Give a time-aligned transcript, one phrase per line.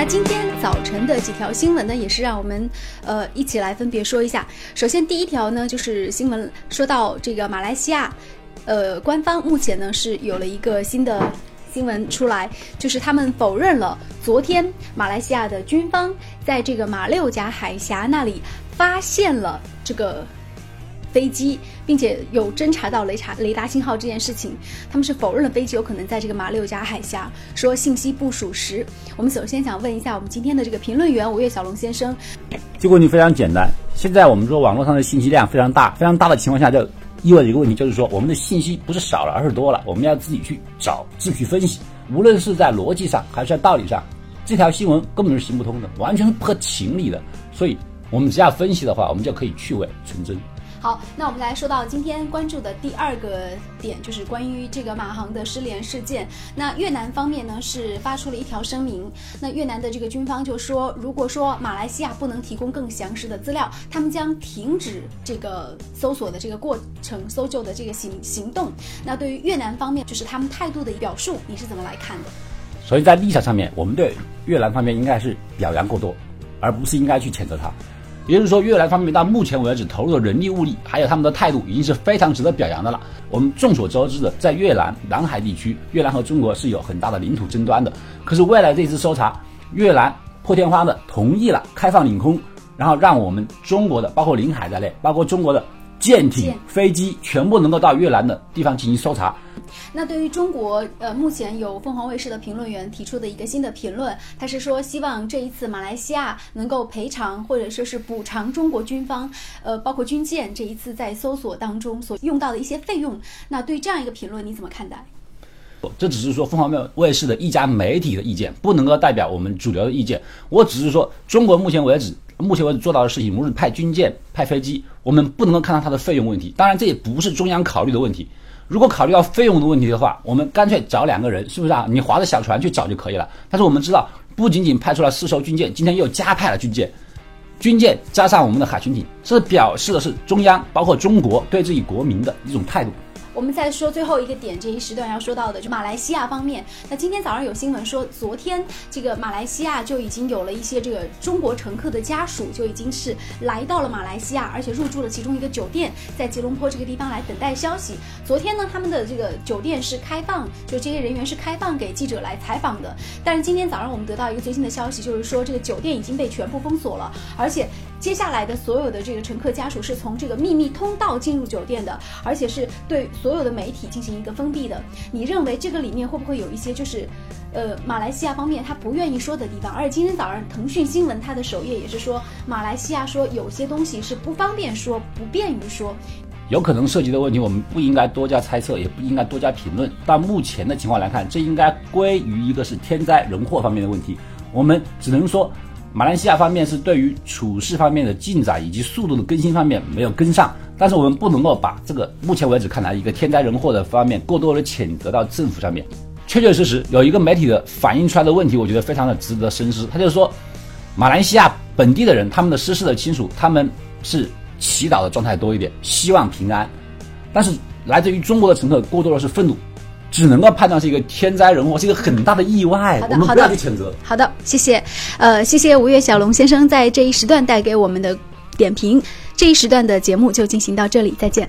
[0.00, 2.70] 那今天早晨的几条新闻呢，也是让我们
[3.04, 4.46] 呃一起来分别说一下。
[4.72, 8.14] 首先第一条呢，就是新闻说到这个马来西亚，
[8.64, 11.20] 呃，官方目前呢是有了一个新的
[11.74, 12.48] 新闻出来，
[12.78, 16.14] 就是他们否认了昨天马来西亚的军方
[16.46, 18.40] 在这个马六甲海峡那里
[18.76, 20.24] 发现了这个。
[21.12, 24.56] 飞机，并且有侦查到雷查雷达信号这件事情，
[24.90, 28.84] 他们是否认了飞机有可能在这个马六甲海峡，说信息不属实。
[29.16, 32.14] 我们首先想问一下我们今天的这个评论员吴越小龙先生，
[32.78, 33.70] 这个问题非常简单。
[33.94, 36.88] 现在我们说网络上的信息量非常大，非常大的情况下，就
[37.22, 39.82] 意味着一个问题，就是说我们的信息不是少了，而是多了。
[39.84, 41.80] 我们要自己去找，自己去分析。
[42.14, 44.02] 无论是在逻辑上还是在道理上，
[44.46, 47.20] 这条新闻根本是行不通的，完全是不合情理的。
[47.52, 47.76] 所以，
[48.10, 50.38] 我们只要分析的话，我们就可以去伪存真。
[50.80, 53.48] 好，那我们来说到今天关注的第二个
[53.80, 56.28] 点，就是关于这个马航的失联事件。
[56.54, 59.10] 那越南方面呢是发出了一条声明，
[59.40, 68.70] 那越南的这个军方就说，如果说马来西亚不能提供更详实的资料，他们将停止这个搜索的这个过程、搜救的这个行行动。
[69.04, 72.30] 那对于越南方面，就是他们态度的表述，你是怎么来看的？
[72.86, 74.14] 所以在立场上面，我们对
[74.46, 76.14] 越南方面应该是表扬过多，
[76.60, 77.70] 而不是应该去谴责他。
[78.28, 83.00] 也就是说，越南方面到目前为止投入的人力物力，还有他们的态度，已经是非常值得表扬的了。
[83.30, 87.92] 我们众所周知的，在越南南海地区，越南和中国是有很大的领土争端的。
[88.24, 89.40] 可是未来这次搜查，
[89.72, 92.38] 越南破天荒的同意了开放领空，
[92.76, 95.64] 然后让我们中国的，包括领海在内，包括中国的。
[96.00, 99.34] 舰艇、飞机全部能够到越南的地方进行搜查。
[99.92, 109.30] 那对于中国，呃，目前有凤凰卫视的评论员提出的一个新的评论，他是说希望这一次马来西亚能够赔偿或者说是补偿中国军方，
[109.62, 113.20] 呃，包括军舰这一次在搜索当中所用到的一些费用。
[113.48, 115.04] 那对这样一个评论你怎么看待？
[115.96, 120.20] 这只是说凤凰卫视的一家媒体的意见，不能够代表我们主流的意见。
[120.48, 122.14] 我只是说，中国目前为止。
[122.40, 126.54] 目前为止做到的事情，无论派军舰、派飞机，我们不能够看到它的费用问题。
[126.56, 128.28] 当然，这也不是中央考虑的问题。
[128.68, 131.86] 如果考虑到费用的问题的话，我们干脆找两个人，是不是啊？
[131.88, 133.28] 你划着小船去找就可以了。
[133.48, 134.06] 但是我们知道，
[134.36, 136.92] 不仅仅派出了四艘军舰，今天又加派了军舰，
[137.58, 142.92] 军舰加上我们的海巡艇，这表示的是中央包括中国对自己国民的一种态度。
[143.38, 146.64] 我们再说最后一个点，这一时段要说到的就马来西亚方面。
[146.90, 157.94] 那今天早上有新闻说，昨天这个马来西亚就已经有了一些这个中国乘客的家属就已经是来到了马来西亚，而且入住了其中一个酒店，在吉隆坡这个地方来等待消息。
[158.26, 162.92] 昨天呢，他们的这个酒店是开放，就这些人员是开放给记者来采访的。
[163.22, 167.68] 但是今天早上我们得到一个最新的消息，就是说这个酒店已经被全部封锁了，而且
[168.00, 173.08] 接下来的所有的这个乘客家属是从这个秘密通道进入酒店的，而且是对。
[173.20, 177.08] 所有的媒体进行一个封闭的，你认为这个里面会不会有一些就是，
[177.52, 179.72] 呃，马来西亚方面他不愿意说的地方？
[179.72, 185.96] 而且今天早上腾讯新闻它的首页也是说，马来西亚说有些东西是不方便说，不便于说，
[186.48, 189.90] 有可能涉及的问题，我们不应该多加猜测，也不应该多加评论。
[190.06, 194.16] 但目前的情况来看，这应该归于一个是天灾人祸方面的问题，
[194.52, 195.50] 我们只能说。
[195.98, 205.84] 马来西亚方面是对于处事方面的进展以及速度的更新方面没有跟上，但是我们不能够把这个目前为止看来一个天灾人祸的方面过多的谴责到政府上面。
[206.28, 209.88] 确确实实有一个媒体的反映出来的问题，我觉得非常的值得深思。
[209.92, 210.32] 他就是说，
[210.94, 213.68] 马来西亚本地的人，他们的失事的亲属，他们
[214.04, 216.70] 是祈祷的状态多一点，希望平安，
[217.32, 217.50] 但是
[217.86, 219.56] 来自于中国的乘客过多的是愤怒。
[220.10, 223.00] 只能够判断是一个天灾人祸，是一个很大的意外。
[223.10, 223.92] 我们不要去谴责。
[224.02, 224.82] 好的，谢谢。
[225.18, 228.16] 呃，谢谢吴越小龙先生在这一时段带给我们的
[228.56, 229.02] 点评。
[229.36, 231.48] 这一时段的节目就进行到这里，再见。